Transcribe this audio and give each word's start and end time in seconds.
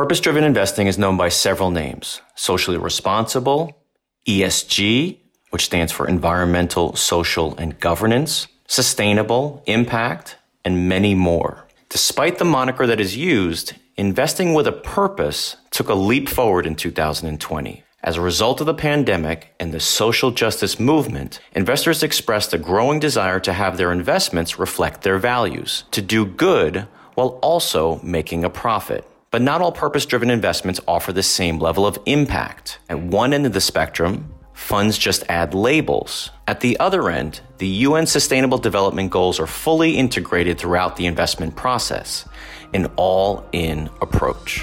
Purpose 0.00 0.20
driven 0.20 0.44
investing 0.44 0.86
is 0.86 0.96
known 0.96 1.18
by 1.18 1.28
several 1.28 1.70
names 1.70 2.22
socially 2.34 2.78
responsible, 2.78 3.76
ESG, 4.26 5.18
which 5.50 5.66
stands 5.66 5.92
for 5.92 6.08
environmental, 6.08 6.96
social, 6.96 7.54
and 7.58 7.78
governance, 7.78 8.46
sustainable, 8.66 9.62
impact, 9.66 10.38
and 10.64 10.88
many 10.88 11.14
more. 11.14 11.66
Despite 11.90 12.38
the 12.38 12.46
moniker 12.46 12.86
that 12.86 12.98
is 12.98 13.14
used, 13.14 13.74
investing 13.98 14.54
with 14.54 14.66
a 14.66 14.72
purpose 14.72 15.56
took 15.70 15.90
a 15.90 15.94
leap 15.94 16.30
forward 16.30 16.64
in 16.64 16.76
2020. 16.76 17.84
As 18.02 18.16
a 18.16 18.22
result 18.22 18.62
of 18.62 18.66
the 18.66 18.72
pandemic 18.72 19.54
and 19.60 19.70
the 19.70 19.80
social 19.80 20.30
justice 20.30 20.80
movement, 20.80 21.40
investors 21.52 22.02
expressed 22.02 22.54
a 22.54 22.58
growing 22.58 23.00
desire 23.00 23.40
to 23.40 23.52
have 23.52 23.76
their 23.76 23.92
investments 23.92 24.58
reflect 24.58 25.02
their 25.02 25.18
values, 25.18 25.84
to 25.90 26.00
do 26.00 26.24
good 26.24 26.88
while 27.16 27.38
also 27.42 28.00
making 28.02 28.44
a 28.44 28.48
profit. 28.48 29.06
But 29.32 29.42
not 29.42 29.60
all 29.60 29.70
purpose 29.70 30.06
driven 30.06 30.28
investments 30.28 30.80
offer 30.88 31.12
the 31.12 31.22
same 31.22 31.60
level 31.60 31.86
of 31.86 32.00
impact. 32.04 32.80
At 32.88 32.98
one 32.98 33.32
end 33.32 33.46
of 33.46 33.52
the 33.52 33.60
spectrum, 33.60 34.34
funds 34.54 34.98
just 34.98 35.22
add 35.28 35.54
labels. 35.54 36.32
At 36.48 36.58
the 36.58 36.76
other 36.80 37.08
end, 37.08 37.40
the 37.58 37.68
UN 37.68 38.06
Sustainable 38.06 38.58
Development 38.58 39.08
Goals 39.08 39.38
are 39.38 39.46
fully 39.46 39.96
integrated 39.96 40.58
throughout 40.58 40.96
the 40.96 41.06
investment 41.06 41.54
process, 41.54 42.28
an 42.74 42.86
all 42.96 43.48
in 43.52 43.88
approach. 44.02 44.62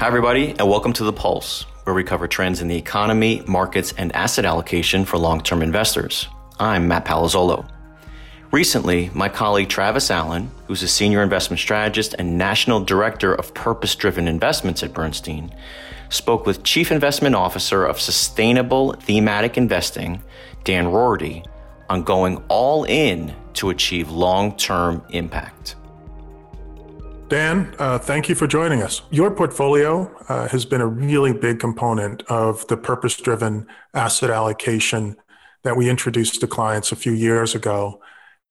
Hi, 0.00 0.08
everybody, 0.08 0.50
and 0.58 0.68
welcome 0.68 0.92
to 0.94 1.04
The 1.04 1.12
Pulse, 1.12 1.62
where 1.84 1.94
we 1.94 2.02
cover 2.02 2.26
trends 2.26 2.60
in 2.60 2.66
the 2.66 2.76
economy, 2.76 3.44
markets, 3.46 3.94
and 3.96 4.10
asset 4.16 4.44
allocation 4.44 5.04
for 5.04 5.16
long 5.16 5.44
term 5.44 5.62
investors. 5.62 6.26
I'm 6.58 6.88
Matt 6.88 7.04
Palazzolo. 7.04 7.70
Recently, 8.54 9.10
my 9.14 9.28
colleague 9.28 9.68
Travis 9.68 10.12
Allen, 10.12 10.48
who's 10.68 10.84
a 10.84 10.86
senior 10.86 11.24
investment 11.24 11.58
strategist 11.58 12.14
and 12.20 12.38
national 12.38 12.84
director 12.84 13.34
of 13.34 13.52
purpose 13.52 13.96
driven 13.96 14.28
investments 14.28 14.84
at 14.84 14.94
Bernstein, 14.94 15.52
spoke 16.08 16.46
with 16.46 16.62
Chief 16.62 16.92
Investment 16.92 17.34
Officer 17.34 17.84
of 17.84 18.00
Sustainable 18.00 18.92
Thematic 18.92 19.58
Investing, 19.58 20.22
Dan 20.62 20.84
Roarty, 20.84 21.44
on 21.90 22.04
going 22.04 22.44
all 22.46 22.84
in 22.84 23.34
to 23.54 23.70
achieve 23.70 24.12
long 24.12 24.56
term 24.56 25.02
impact. 25.08 25.74
Dan, 27.26 27.74
uh, 27.80 27.98
thank 27.98 28.28
you 28.28 28.36
for 28.36 28.46
joining 28.46 28.82
us. 28.82 29.02
Your 29.10 29.32
portfolio 29.32 30.08
uh, 30.28 30.46
has 30.46 30.64
been 30.64 30.80
a 30.80 30.86
really 30.86 31.32
big 31.32 31.58
component 31.58 32.22
of 32.28 32.64
the 32.68 32.76
purpose 32.76 33.16
driven 33.16 33.66
asset 33.94 34.30
allocation 34.30 35.16
that 35.64 35.76
we 35.76 35.90
introduced 35.90 36.40
to 36.40 36.46
clients 36.46 36.92
a 36.92 36.96
few 36.96 37.10
years 37.10 37.56
ago. 37.56 38.00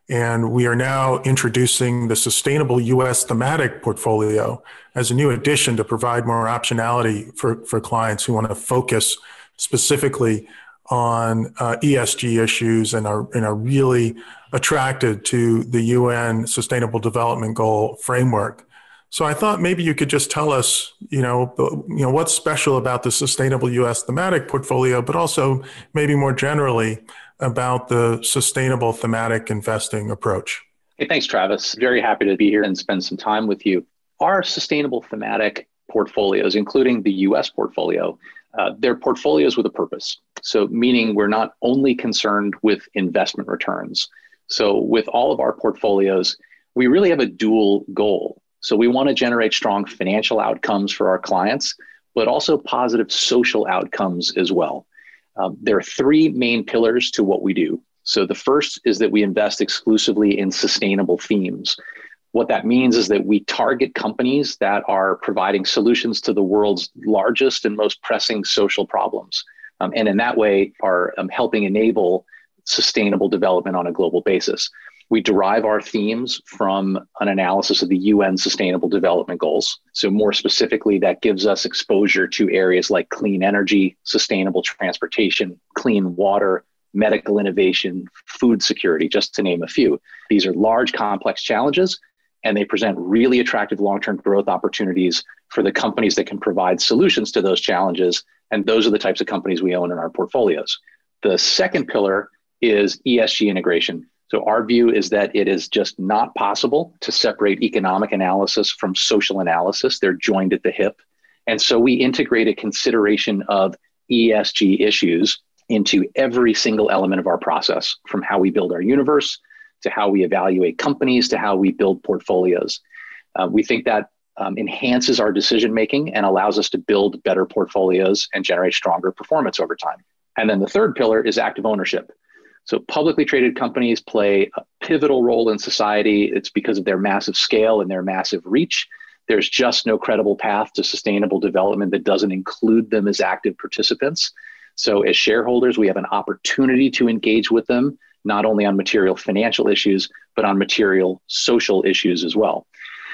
And 0.10 0.52
we 0.52 0.68
are 0.68 0.76
now 0.76 1.22
introducing 1.24 2.10
the 2.10 2.16
sustainable 2.16 2.80
US 2.82 3.24
thematic 3.24 3.82
portfolio 3.82 4.62
as 4.96 5.12
a 5.12 5.14
new 5.14 5.32
addition 5.32 5.78
to 5.78 5.84
provide 5.84 6.26
more 6.26 6.46
optionality 6.46 7.36
for, 7.38 7.64
for 7.66 7.80
clients 7.80 8.26
who 8.26 8.34
want 8.34 8.50
to 8.50 8.56
focus 8.56 9.18
specifically 9.58 10.48
on 10.90 11.54
uh, 11.60 11.78
ESG 11.82 12.44
issues 12.44 12.94
and 12.94 13.08
are, 13.08 13.28
and 13.34 13.46
are 13.46 13.56
really 13.56 14.16
attracted 14.52 15.24
to 15.26 15.64
the 15.64 15.82
UN 15.82 16.46
Sustainable 16.46 17.00
Development 17.00 17.56
Goal 17.56 17.96
framework. 17.96 18.68
So 19.10 19.26
I 19.26 19.34
thought 19.34 19.62
maybe 19.62 19.84
you 19.84 19.94
could 19.94 20.10
just 20.10 20.32
tell 20.32 20.52
us, 20.52 20.94
you 21.10 21.22
know, 21.22 21.54
you 21.88 22.02
know 22.02 22.10
what's 22.10 22.34
special 22.34 22.78
about 22.78 23.04
the 23.04 23.12
sustainable 23.12 23.70
US 23.70 24.04
thematic 24.04 24.48
portfolio, 24.48 25.02
but 25.02 25.16
also 25.16 25.64
maybe 25.94 26.16
more 26.16 26.34
generally 26.34 27.00
about 27.40 27.88
the 27.88 28.22
sustainable 28.24 28.94
thematic 28.94 29.50
investing 29.50 30.12
approach. 30.12 30.62
Hey, 30.98 31.08
thanks, 31.08 31.26
Travis. 31.26 31.76
Very 31.80 32.02
happy 32.02 32.26
to 32.26 32.36
be 32.36 32.50
here 32.50 32.64
and 32.64 32.78
spend 32.78 33.04
some 33.04 33.18
time 33.18 33.48
with 33.48 33.66
you. 33.66 33.86
Our 34.20 34.44
sustainable 34.44 35.02
thematic 35.02 35.68
portfolios, 35.90 36.56
including 36.56 37.02
the 37.02 37.12
US 37.12 37.50
portfolio, 37.50 38.18
uh, 38.58 38.72
they're 38.78 38.96
portfolios 38.96 39.58
with 39.58 39.66
a 39.66 39.72
purpose. 39.72 40.20
So, 40.42 40.68
meaning 40.68 41.16
we're 41.16 41.28
not 41.28 41.54
only 41.62 41.96
concerned 41.96 42.54
with 42.62 42.88
investment 42.94 43.50
returns. 43.50 44.08
So, 44.48 44.80
with 44.80 45.08
all 45.08 45.32
of 45.32 45.40
our 45.40 45.54
portfolios, 45.54 46.38
we 46.76 46.88
really 46.88 47.10
have 47.10 47.20
a 47.20 47.26
dual 47.26 47.86
goal. 47.94 48.42
So, 48.60 48.76
we 48.76 48.88
want 48.88 49.10
to 49.10 49.16
generate 49.16 49.54
strong 49.54 49.86
financial 49.86 50.40
outcomes 50.40 50.92
for 50.92 51.10
our 51.10 51.20
clients, 51.20 51.76
but 52.14 52.28
also 52.28 52.58
positive 52.58 53.12
social 53.12 53.66
outcomes 53.68 54.38
as 54.38 54.52
well. 54.52 54.86
Um, 55.36 55.58
there 55.62 55.78
are 55.78 55.84
three 55.84 56.30
main 56.30 56.64
pillars 56.64 57.12
to 57.12 57.24
what 57.24 57.42
we 57.42 57.54
do. 57.54 57.82
So 58.04 58.26
the 58.26 58.36
first 58.36 58.82
is 58.86 59.00
that 59.00 59.12
we 59.12 59.24
invest 59.24 59.62
exclusively 59.62 60.38
in 60.38 60.52
sustainable 60.52 61.18
themes. 61.18 61.78
What 62.32 62.48
that 62.50 62.66
means 62.66 62.96
is 62.96 63.08
that 63.10 63.26
we 63.26 63.42
target 63.42 63.94
companies 63.94 64.58
that 64.58 64.84
are 64.88 65.16
providing 65.18 65.66
solutions 65.66 66.20
to 66.22 66.34
the 66.34 66.44
world's 66.44 66.90
largest 67.06 67.66
and 67.66 67.78
most 67.78 68.02
pressing 68.02 68.44
social 68.44 68.86
problems. 68.86 69.44
Um, 69.80 69.94
and 69.96 70.08
in 70.08 70.18
that 70.18 70.38
way, 70.38 70.74
are 70.82 71.14
um, 71.18 71.30
helping 71.30 71.64
enable 71.64 72.26
sustainable 72.66 73.30
development 73.30 73.76
on 73.76 73.88
a 73.88 73.92
global 73.92 74.22
basis. 74.22 74.70
We 75.14 75.22
derive 75.22 75.64
our 75.64 75.80
themes 75.80 76.42
from 76.48 77.00
an 77.20 77.28
analysis 77.28 77.84
of 77.84 77.90
the 77.90 78.00
UN 78.00 78.36
Sustainable 78.36 78.90
Development 78.90 79.40
Goals. 79.40 79.78
So, 79.94 80.10
more 80.10 80.34
specifically, 80.34 80.98
that 80.98 81.22
gives 81.22 81.46
us 81.46 81.66
exposure 81.66 82.28
to 82.30 82.50
areas 82.50 82.90
like 82.90 83.10
clean 83.10 83.44
energy, 83.44 83.96
sustainable 84.06 84.64
transportation, 84.64 85.60
clean 85.76 86.16
water, 86.16 86.66
medical 86.96 87.38
innovation, 87.38 88.08
food 88.26 88.64
security, 88.64 89.08
just 89.08 89.36
to 89.36 89.44
name 89.44 89.62
a 89.62 89.68
few. 89.68 90.02
These 90.32 90.48
are 90.48 90.54
large, 90.54 90.94
complex 90.94 91.44
challenges, 91.44 92.00
and 92.44 92.58
they 92.58 92.66
present 92.66 92.98
really 92.98 93.40
attractive 93.40 93.80
long 93.80 94.02
term 94.02 94.18
growth 94.18 94.48
opportunities 94.48 95.24
for 95.50 95.62
the 95.62 95.72
companies 95.72 96.16
that 96.16 96.26
can 96.26 96.40
provide 96.40 96.82
solutions 96.82 97.32
to 97.34 97.42
those 97.44 97.62
challenges. 97.62 98.24
And 98.50 98.66
those 98.66 98.88
are 98.88 98.90
the 98.90 98.98
types 98.98 99.22
of 99.22 99.28
companies 99.28 99.62
we 99.62 99.76
own 99.76 99.92
in 99.92 100.00
our 100.00 100.10
portfolios. 100.10 100.80
The 101.22 101.38
second 101.38 101.86
pillar 101.86 102.32
is 102.64 103.00
ESG 103.06 103.48
integration. 103.48 104.10
So, 104.34 104.44
our 104.46 104.66
view 104.66 104.90
is 104.90 105.12
that 105.12 105.36
it 105.36 105.48
is 105.48 105.68
just 105.68 106.00
not 106.00 106.34
possible 106.34 106.92
to 107.02 107.12
separate 107.12 107.62
economic 107.62 108.12
analysis 108.12 108.72
from 108.72 108.96
social 108.96 109.42
analysis. 109.42 110.00
They're 110.00 110.14
joined 110.14 110.54
at 110.54 110.64
the 110.64 110.72
hip. 110.72 111.00
And 111.46 111.62
so, 111.62 111.78
we 111.78 111.94
integrate 111.94 112.48
a 112.48 112.56
consideration 112.56 113.44
of 113.48 113.76
ESG 114.12 114.82
issues 114.82 115.40
into 115.70 116.10
every 116.16 116.56
single 116.56 116.90
element 116.90 117.20
of 117.20 117.28
our 117.28 117.38
process, 117.38 117.96
from 118.08 118.24
how 118.24 118.40
we 118.40 118.50
build 118.50 118.74
our 118.74 118.82
universe 118.82 119.38
to 119.84 119.92
how 119.92 120.10
we 120.10 120.24
evaluate 120.24 120.80
companies 120.80 121.30
to 121.30 121.38
how 121.38 121.56
we 121.56 121.72
build 121.72 122.02
portfolios. 122.02 122.80
Uh, 123.36 123.48
we 123.48 123.62
think 123.62 123.86
that 123.86 124.10
um, 124.38 124.58
enhances 124.58 125.20
our 125.20 125.32
decision 125.32 125.76
making 125.76 126.12
and 126.16 126.26
allows 126.26 126.58
us 126.58 126.72
to 126.72 126.80
build 126.80 127.22
better 127.22 127.46
portfolios 127.46 128.28
and 128.34 128.44
generate 128.44 128.74
stronger 128.74 129.12
performance 129.12 129.60
over 129.60 129.76
time. 129.76 130.04
And 130.38 130.50
then 130.50 130.60
the 130.60 130.66
third 130.66 130.96
pillar 130.96 131.22
is 131.22 131.38
active 131.38 131.68
ownership. 131.68 132.12
So 132.66 132.80
publicly 132.80 133.26
traded 133.26 133.58
companies 133.58 134.00
play 134.00 134.50
a 134.56 134.64
pivotal 134.80 135.24
role 135.24 135.50
in 135.50 135.60
society. 135.60 136.32
It's 136.34 136.50
because 136.50 136.78
of 136.78 136.86
their 136.86 136.98
massive 136.98 137.36
scale 137.36 137.82
and 137.82 137.92
their 137.92 138.04
massive 138.04 138.42
reach. 138.46 138.88
There's 139.28 139.50
just 139.50 139.86
no 139.86 139.98
credible 139.98 140.36
path 140.36 140.74
to 140.74 140.84
sustainable 140.84 141.40
development 141.40 141.92
that 141.92 142.04
doesn't 142.04 142.32
include 142.32 142.90
them 142.90 143.08
as 143.08 143.22
active 143.22 143.58
participants. 143.58 144.32
So, 144.76 145.04
as 145.04 145.16
shareholders, 145.16 145.78
we 145.78 145.88
have 145.88 145.98
an 145.98 146.08
opportunity 146.08 146.90
to 146.92 147.08
engage 147.08 147.52
with 147.52 147.68
them, 147.68 147.98
not 148.26 148.46
only 148.46 148.66
on 148.66 148.76
material 148.76 149.16
financial 149.16 149.68
issues, 149.68 150.10
but 150.36 150.46
on 150.46 150.58
material 150.58 151.22
social 151.28 151.86
issues 151.86 152.24
as 152.24 152.36
well. 152.36 152.66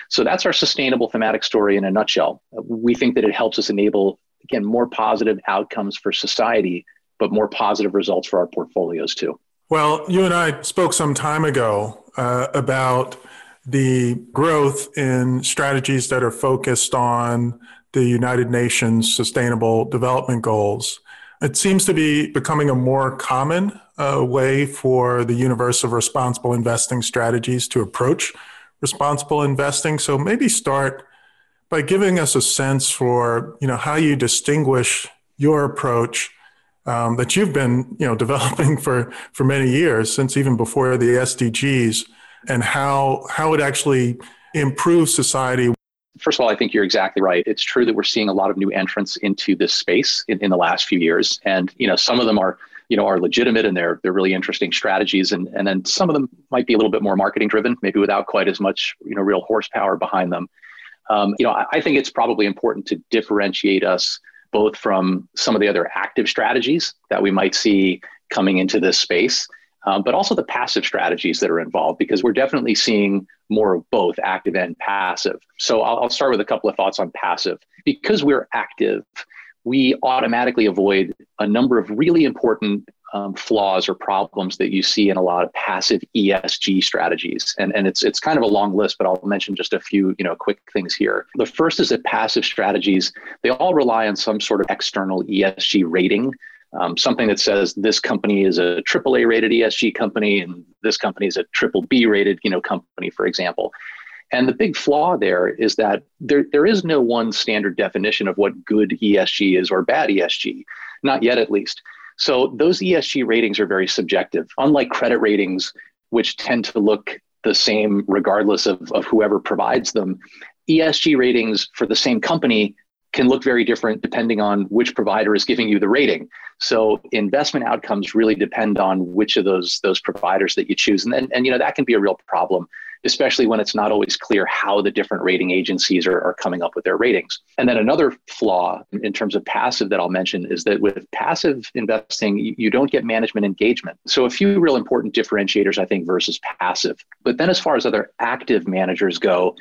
So, 0.10 0.24
that's 0.24 0.46
our 0.46 0.54
sustainable 0.54 1.10
thematic 1.10 1.44
story 1.44 1.76
in 1.76 1.84
a 1.84 1.92
nutshell. 1.92 2.42
We 2.52 2.96
think 2.96 3.16
that 3.16 3.26
it 3.26 3.36
helps 3.36 3.60
us 3.60 3.70
enable, 3.70 4.20
again, 4.44 4.64
more 4.64 4.88
positive 4.88 5.40
outcomes 5.48 5.98
for 5.98 6.12
society 6.12 6.86
but 7.19 7.31
more 7.31 7.47
positive 7.47 7.94
results 7.94 8.28
for 8.28 8.40
our 8.40 8.47
portfolios 8.47 9.13
too. 9.13 9.40
Well, 9.69 10.06
you 10.09 10.25
and 10.25 10.34
I 10.34 10.62
spoke 10.63 10.94
some 10.94 11.13
time 11.13 11.46
ago 11.46 12.03
uh, 12.18 12.47
about 12.53 13.18
the 13.66 14.16
growth 14.34 14.97
in 14.97 15.44
strategies 15.44 16.10
that 16.10 16.24
are 16.24 16.31
focused 16.31 16.95
on 16.95 17.60
the 17.92 18.04
United 18.04 18.50
Nations 18.50 19.16
Sustainable 19.16 19.86
Development 19.86 20.42
Goals. 20.42 21.01
It 21.42 21.56
seems 21.56 21.86
to 21.86 21.94
be 21.94 22.31
becoming 22.31 22.69
a 22.69 22.75
more 22.75 23.16
common 23.16 23.80
uh, 23.98 24.24
way 24.25 24.66
for 24.66 25.24
the 25.24 25.33
universe 25.33 25.83
of 25.83 25.92
responsible 25.92 26.54
investing 26.54 27.01
strategies 27.01 27.68
to 27.69 27.81
approach 27.81 28.33
responsible 28.81 29.44
investing. 29.44 30.00
So 30.00 30.18
maybe 30.18 30.50
start 30.50 31.06
by 31.69 31.81
giving 31.81 32.18
us 32.18 32.36
a 32.36 32.42
sense 32.42 32.89
for 32.89 33.57
you 33.62 33.68
know 33.68 33.77
how 33.77 33.95
you 33.95 34.16
distinguish 34.16 35.07
your 35.38 35.63
approach 35.63 36.31
um, 36.89 37.15
that 37.18 37.36
you've 37.36 37.53
been 37.53 37.95
you 38.00 38.06
know 38.06 38.15
developing 38.25 38.77
for 38.77 39.12
for 39.31 39.44
many 39.44 39.69
years 39.69 40.13
since 40.13 40.36
even 40.36 40.57
before 40.57 40.97
the 40.97 41.06
SDGs 41.06 42.09
and 42.47 42.63
how 42.63 43.25
how 43.30 43.53
it 43.53 43.62
actually 43.62 44.19
improves 44.53 45.13
society. 45.13 45.74
First 46.18 46.39
of 46.39 46.44
all, 46.44 46.50
I 46.50 46.56
think 46.56 46.74
you're 46.74 46.83
exactly 46.83 47.21
right. 47.21 47.44
It's 47.45 47.63
true 47.63 47.86
that 47.86 47.95
we're 47.95 48.03
seeing 48.03 48.27
a 48.27 48.33
lot 48.33 48.50
of 48.50 48.57
new 48.57 48.71
entrants 48.71 49.15
into 49.18 49.56
this 49.56 49.74
space 49.74 50.25
in, 50.27 50.39
in 50.39 50.50
the 50.50 50.57
last 50.57 50.86
few 50.86 51.00
years, 51.00 51.39
and 51.45 51.74
you 51.77 51.88
know 51.88 51.95
some 51.95 52.19
of 52.19 52.25
them 52.25 52.39
are 52.39 52.57
you 52.89 52.97
know, 52.97 53.06
are 53.06 53.19
legitimate 53.19 53.65
and 53.65 53.77
they're 53.77 54.00
they're 54.01 54.12
really 54.12 54.33
interesting 54.33 54.71
strategies. 54.71 55.31
And 55.31 55.47
and 55.50 55.68
then 55.68 55.85
some 55.85 56.09
of 56.09 56.15
them 56.15 56.27
might 56.50 56.65
be 56.65 56.74
a 56.74 56.77
little 56.77 56.92
bit 56.92 57.03
more 57.03 57.15
marketing 57.15 57.47
driven, 57.47 57.77
maybe 57.83 58.00
without 58.00 58.25
quite 58.25 58.47
as 58.47 58.59
much, 58.59 58.95
you 59.06 59.13
know, 59.15 59.21
real 59.21 59.42
horsepower 59.42 59.95
behind 59.95 60.31
them. 60.31 60.50
Um, 61.07 61.35
you 61.38 61.45
know, 61.45 61.51
I, 61.51 61.65
I 61.74 61.81
think 61.81 61.97
it's 61.97 62.09
probably 62.09 62.47
important 62.47 62.88
to 62.88 63.01
differentiate 63.12 63.83
us 63.83 64.19
both 64.51 64.75
from 64.75 65.28
some 65.36 65.56
of 65.56 65.62
the 65.62 65.68
other 65.68 65.90
active 65.96 66.28
strategies 66.28 66.94
that 67.10 67.22
we 67.22 67.31
might 67.31 67.56
see 67.56 68.01
coming 68.30 68.57
into 68.57 68.80
this 68.80 69.00
space, 69.00 69.48
um, 69.86 70.04
but 70.04 70.13
also 70.13 70.36
the 70.36 70.44
passive 70.44 70.86
strategies 70.86 71.40
that 71.40 71.50
are 71.50 71.60
involved, 71.60 71.98
because 71.98 72.24
we're 72.24 72.34
definitely 72.34 72.75
seeing 72.75 73.25
more 73.50 73.75
of 73.75 73.90
both 73.90 74.19
active 74.24 74.56
and 74.56 74.78
passive. 74.78 75.40
So 75.57 75.81
I'll, 75.81 76.00
I'll 76.00 76.10
start 76.10 76.31
with 76.31 76.42
a 76.42 76.46
couple 76.46 76.69
of 76.69 76.75
thoughts 76.75 77.00
on 77.00 77.12
passive. 77.12 77.57
Because 77.86 78.24
we're 78.24 78.48
active, 78.54 79.04
we 79.63 79.96
automatically 80.04 80.68
avoid 80.68 81.16
a 81.40 81.48
number 81.48 81.80
of 81.80 81.90
really 81.90 82.25
important 82.25 82.88
um, 83.13 83.33
flaws 83.33 83.89
or 83.89 83.95
problems 83.95 84.57
that 84.57 84.71
you 84.71 84.83
see 84.83 85.09
in 85.09 85.17
a 85.17 85.21
lot 85.21 85.44
of 85.44 85.53
passive 85.53 86.01
ESG 86.15 86.83
strategies. 86.83 87.53
And, 87.57 87.75
and 87.75 87.88
it's, 87.88 88.03
it's 88.03 88.19
kind 88.19 88.38
of 88.38 88.44
a 88.44 88.47
long 88.47 88.75
list, 88.75 88.97
but 88.97 89.07
I'll 89.07 89.19
mention 89.25 89.56
just 89.56 89.73
a 89.73 89.79
few 89.79 90.15
you 90.17 90.25
know, 90.25 90.35
quick 90.35 90.59
things 90.71 90.94
here. 90.94 91.25
The 91.35 91.45
first 91.45 91.79
is 91.79 91.89
that 91.89 92.03
passive 92.03 92.45
strategies, 92.45 93.11
they 93.44 93.50
all 93.50 93.73
rely 93.73 94.07
on 94.07 94.15
some 94.15 94.39
sort 94.39 94.61
of 94.61 94.67
external 94.69 95.23
ESG 95.23 95.83
rating. 95.88 96.33
Um, 96.79 96.97
something 96.97 97.27
that 97.27 97.39
says 97.39 97.73
this 97.73 98.00
company 98.00 98.44
is 98.44 98.59
a 98.59 98.83
AAA 98.88 99.27
rated 99.27 99.51
ESG 99.51 99.95
company 99.95 100.41
and 100.41 100.63
this 100.83 100.97
company 100.97 101.25
is 101.25 101.35
a 101.35 101.44
triple 101.56 101.81
B 101.83 102.06
rated 102.06 102.39
you 102.44 102.51
know, 102.51 102.61
company, 102.61 103.09
for 103.09 103.25
example. 103.25 103.73
And 104.31 104.47
the 104.47 104.53
big 104.53 104.75
flaw 104.75 105.17
there 105.17 105.47
is 105.47 105.75
that 105.75 106.03
there, 106.19 106.45
there 106.51 106.65
is 106.65 106.83
no 106.83 107.01
one 107.01 107.31
standard 107.31 107.75
definition 107.75 108.27
of 108.27 108.38
what 108.38 108.63
good 108.63 108.97
ESG 109.01 109.59
is 109.59 109.71
or 109.71 109.81
bad 109.81 110.09
ESG, 110.09 110.63
not 111.01 111.23
yet 111.23 111.39
at 111.39 111.50
least. 111.50 111.81
So 112.19 112.54
those 112.57 112.80
ESG 112.80 113.25
ratings 113.25 113.60
are 113.60 113.66
very 113.66 113.88
subjective, 113.88 114.48
unlike 114.57 114.89
credit 114.89 115.19
ratings, 115.19 115.74
which 116.10 116.38
tend 116.38 116.66
to 116.66 116.80
look 116.80 117.19
the 117.44 117.56
same 117.56 118.04
regardless 118.07 118.66
of, 118.66 118.92
of 118.92 119.06
whoever 119.06 119.39
provides 119.39 119.94
them. 119.94 120.19
ESG 120.69 121.18
ratings 121.18 121.69
for 121.74 121.88
the 121.88 121.95
same 121.95 122.19
company 122.19 122.75
can 123.13 123.27
look 123.27 123.44
very 123.44 123.63
different 123.63 124.01
depending 124.01 124.42
on 124.42 124.63
which 124.63 124.94
provider 124.94 125.33
is 125.33 125.45
giving 125.45 125.69
you 125.69 125.80
the 125.80 125.88
rating. 125.88 126.27
So 126.60 127.01
investment 127.13 127.66
outcomes 127.66 128.13
really 128.13 128.36
depend 128.36 128.77
on 128.77 129.12
which 129.13 129.38
of 129.38 129.45
those 129.45 129.80
those 129.81 130.01
providers 130.01 130.56
that 130.56 130.69
you 130.69 130.75
choose, 130.75 131.06
and 131.06 131.13
and, 131.13 131.31
and 131.33 131.45
you 131.45 131.51
know 131.51 131.57
that 131.57 131.75
can 131.75 131.86
be 131.86 131.94
a 131.94 132.00
real 132.00 132.19
problem 132.27 132.68
especially 133.06 133.48
when 133.48 133.60
it's 133.60 133.74
not 133.74 133.92
always 133.92 134.18
clear 134.18 134.46
how 134.46 134.81
the 134.81 134.92
different 134.92 135.24
rating 135.24 135.51
agencies 135.51 136.06
are, 136.06 136.19
are 136.22 136.34
coming 136.34 136.62
up 136.62 136.75
with 136.75 136.84
their 136.84 136.98
ratings. 136.98 137.40
And 137.57 137.68
then 137.68 137.78
another 137.78 138.16
flaw 138.28 138.84
in 138.92 139.13
terms 139.13 139.36
of 139.36 139.46
passive 139.46 139.90
that 139.90 140.00
I'll 140.00 140.10
mention 140.10 140.51
is 140.51 140.63
that 140.66 140.81
with 140.81 141.10
passive 141.12 141.69
investing, 141.75 142.38
you, 142.38 142.56
you 142.57 142.69
don't 142.69 142.92
get 142.92 143.06
management 143.06 143.46
engagement. 143.46 143.98
So 144.06 144.25
a 144.25 144.30
few 144.30 144.60
real 144.60 144.75
important 144.75 145.16
differentiators, 145.16 145.78
I 145.78 145.86
think, 145.86 146.06
versus 146.06 146.40
passive. 146.60 147.04
But 147.24 147.38
then 147.38 147.50
as 147.50 147.60
far 147.60 147.75
as 147.75 147.86
other 147.86 148.12
active 148.19 148.68
managers 148.68 149.18
go, 149.18 149.56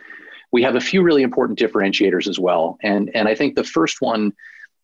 we 0.51 0.63
have 0.63 0.75
a 0.75 0.81
few 0.81 1.03
really 1.03 1.23
important 1.23 1.59
differentiators 1.59 2.27
as 2.27 2.39
well. 2.39 2.79
And, 2.83 3.11
and 3.15 3.29
I 3.29 3.35
think 3.35 3.55
the 3.55 3.65
first 3.65 4.01
one 4.01 4.33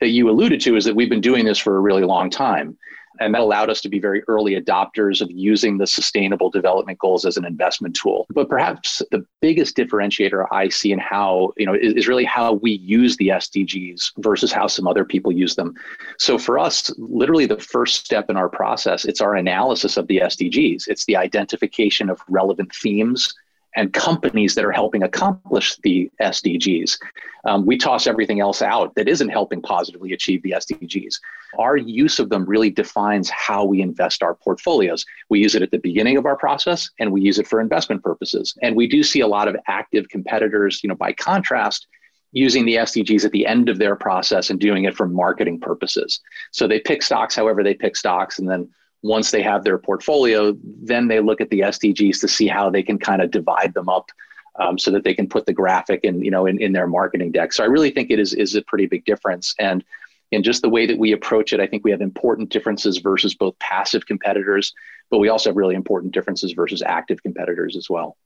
that 0.00 0.08
you 0.08 0.28
alluded 0.28 0.60
to 0.62 0.76
is 0.76 0.84
that 0.84 0.94
we've 0.94 1.08
been 1.08 1.20
doing 1.20 1.44
this 1.44 1.58
for 1.58 1.76
a 1.76 1.80
really 1.80 2.04
long 2.04 2.30
time. 2.30 2.76
And 3.20 3.34
that 3.34 3.40
allowed 3.40 3.70
us 3.70 3.80
to 3.82 3.88
be 3.88 3.98
very 3.98 4.22
early 4.28 4.60
adopters 4.60 5.20
of 5.20 5.30
using 5.30 5.78
the 5.78 5.86
sustainable 5.86 6.50
development 6.50 6.98
goals 6.98 7.24
as 7.24 7.36
an 7.36 7.44
investment 7.44 7.94
tool. 7.94 8.26
But 8.30 8.48
perhaps 8.48 9.02
the 9.10 9.24
biggest 9.40 9.76
differentiator 9.76 10.46
I 10.50 10.68
see 10.68 10.92
in 10.92 10.98
how, 10.98 11.52
you 11.56 11.66
know, 11.66 11.74
is, 11.74 11.94
is 11.94 12.08
really 12.08 12.24
how 12.24 12.54
we 12.54 12.72
use 12.72 13.16
the 13.16 13.28
SDGs 13.28 14.12
versus 14.18 14.52
how 14.52 14.66
some 14.66 14.86
other 14.86 15.04
people 15.04 15.32
use 15.32 15.54
them. 15.54 15.74
So 16.18 16.38
for 16.38 16.58
us, 16.58 16.92
literally 16.98 17.46
the 17.46 17.58
first 17.58 18.04
step 18.04 18.30
in 18.30 18.36
our 18.36 18.48
process, 18.48 19.04
it's 19.04 19.20
our 19.20 19.36
analysis 19.36 19.96
of 19.96 20.06
the 20.08 20.18
SDGs. 20.18 20.88
It's 20.88 21.04
the 21.04 21.16
identification 21.16 22.10
of 22.10 22.20
relevant 22.28 22.74
themes 22.74 23.32
and 23.76 23.92
companies 23.92 24.54
that 24.54 24.64
are 24.64 24.72
helping 24.72 25.02
accomplish 25.02 25.76
the 25.82 26.10
SDGs. 26.20 26.98
Um, 27.44 27.66
we 27.66 27.76
toss 27.76 28.06
everything 28.06 28.40
else 28.40 28.62
out 28.62 28.94
that 28.94 29.08
isn't 29.08 29.28
helping 29.28 29.60
positively 29.60 30.12
achieve 30.12 30.42
the 30.42 30.52
SDGs. 30.52 31.16
Our 31.58 31.76
use 31.76 32.18
of 32.18 32.30
them 32.30 32.44
really 32.44 32.70
defines 32.70 33.28
how 33.30 33.64
we 33.64 33.82
invest 33.82 34.22
our 34.22 34.34
portfolios. 34.34 35.04
We 35.28 35.40
use 35.40 35.54
it 35.54 35.62
at 35.62 35.70
the 35.70 35.78
beginning 35.78 36.16
of 36.16 36.26
our 36.26 36.36
process 36.36 36.90
and 36.98 37.12
we 37.12 37.20
use 37.20 37.38
it 37.38 37.46
for 37.46 37.60
investment 37.60 38.02
purposes. 38.02 38.56
And 38.62 38.76
we 38.76 38.86
do 38.86 39.02
see 39.02 39.20
a 39.20 39.26
lot 39.26 39.48
of 39.48 39.56
active 39.66 40.08
competitors, 40.08 40.80
you 40.82 40.88
know, 40.88 40.94
by 40.94 41.12
contrast, 41.12 41.86
using 42.32 42.64
the 42.66 42.76
SDGs 42.76 43.24
at 43.24 43.30
the 43.30 43.46
end 43.46 43.68
of 43.68 43.78
their 43.78 43.94
process 43.94 44.50
and 44.50 44.58
doing 44.58 44.84
it 44.84 44.96
for 44.96 45.06
marketing 45.06 45.60
purposes. 45.60 46.20
So 46.50 46.66
they 46.66 46.80
pick 46.80 47.02
stocks 47.02 47.36
however 47.36 47.62
they 47.62 47.74
pick 47.74 47.96
stocks 47.96 48.38
and 48.38 48.50
then 48.50 48.68
once 49.04 49.30
they 49.30 49.42
have 49.42 49.64
their 49.64 49.76
portfolio, 49.76 50.56
then 50.64 51.08
they 51.08 51.20
look 51.20 51.42
at 51.42 51.50
the 51.50 51.60
SDGs 51.60 52.20
to 52.22 52.26
see 52.26 52.48
how 52.48 52.70
they 52.70 52.82
can 52.82 52.98
kind 52.98 53.20
of 53.20 53.30
divide 53.30 53.74
them 53.74 53.86
up 53.86 54.10
um, 54.58 54.78
so 54.78 54.90
that 54.90 55.04
they 55.04 55.12
can 55.12 55.28
put 55.28 55.44
the 55.44 55.52
graphic 55.52 56.00
in, 56.04 56.24
you 56.24 56.30
know, 56.30 56.46
in, 56.46 56.58
in 56.58 56.72
their 56.72 56.86
marketing 56.86 57.30
deck. 57.30 57.52
So 57.52 57.62
I 57.62 57.66
really 57.66 57.90
think 57.90 58.10
it 58.10 58.18
is, 58.18 58.32
is 58.32 58.54
a 58.54 58.62
pretty 58.62 58.86
big 58.86 59.04
difference. 59.04 59.54
And 59.58 59.84
in 60.32 60.42
just 60.42 60.62
the 60.62 60.70
way 60.70 60.86
that 60.86 60.98
we 60.98 61.12
approach 61.12 61.52
it, 61.52 61.60
I 61.60 61.66
think 61.66 61.84
we 61.84 61.90
have 61.90 62.00
important 62.00 62.48
differences 62.48 62.96
versus 62.96 63.34
both 63.34 63.58
passive 63.58 64.06
competitors, 64.06 64.72
but 65.10 65.18
we 65.18 65.28
also 65.28 65.50
have 65.50 65.56
really 65.56 65.74
important 65.74 66.14
differences 66.14 66.52
versus 66.52 66.82
active 66.82 67.22
competitors 67.22 67.76
as 67.76 67.90
well. 67.90 68.16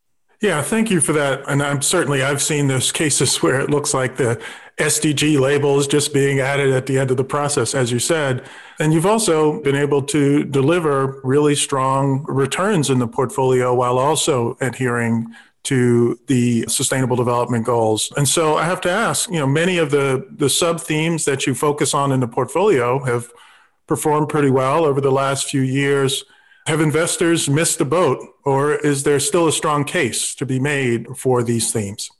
Yeah, 0.40 0.62
thank 0.62 0.92
you 0.92 1.00
for 1.00 1.12
that. 1.14 1.42
And 1.48 1.60
I'm 1.60 1.82
certainly 1.82 2.22
I've 2.22 2.40
seen 2.40 2.68
those 2.68 2.92
cases 2.92 3.36
where 3.42 3.60
it 3.60 3.68
looks 3.68 3.94
like 3.94 4.16
the 4.16 4.40
SDG 4.78 5.38
labels 5.40 5.86
just 5.86 6.14
being 6.14 6.38
added 6.40 6.72
at 6.72 6.86
the 6.86 6.98
end 6.98 7.10
of 7.10 7.16
the 7.16 7.24
process, 7.24 7.74
as 7.74 7.90
you 7.90 7.98
said. 7.98 8.44
And 8.78 8.92
you've 8.92 9.06
also 9.06 9.60
been 9.62 9.74
able 9.74 10.02
to 10.02 10.44
deliver 10.44 11.20
really 11.24 11.56
strong 11.56 12.24
returns 12.28 12.88
in 12.88 12.98
the 12.98 13.08
portfolio 13.08 13.74
while 13.74 13.98
also 13.98 14.56
adhering 14.60 15.26
to 15.64 16.18
the 16.28 16.64
sustainable 16.68 17.16
development 17.16 17.66
goals. 17.66 18.12
And 18.16 18.28
so 18.28 18.56
I 18.56 18.64
have 18.64 18.80
to 18.82 18.90
ask, 18.90 19.28
you 19.30 19.38
know, 19.38 19.46
many 19.46 19.78
of 19.78 19.90
the 19.90 20.26
the 20.30 20.48
sub 20.48 20.80
themes 20.80 21.24
that 21.24 21.46
you 21.46 21.54
focus 21.54 21.92
on 21.92 22.12
in 22.12 22.20
the 22.20 22.28
portfolio 22.28 23.04
have 23.04 23.30
performed 23.86 24.28
pretty 24.28 24.50
well 24.50 24.84
over 24.84 25.00
the 25.00 25.10
last 25.10 25.50
few 25.50 25.62
years. 25.62 26.24
Have 26.66 26.80
investors 26.80 27.48
missed 27.48 27.78
the 27.78 27.84
boat, 27.84 28.18
or 28.44 28.74
is 28.74 29.02
there 29.02 29.18
still 29.18 29.48
a 29.48 29.52
strong 29.52 29.84
case 29.84 30.34
to 30.36 30.46
be 30.46 30.60
made 30.60 31.08
for 31.16 31.42
these 31.42 31.72
themes? 31.72 32.10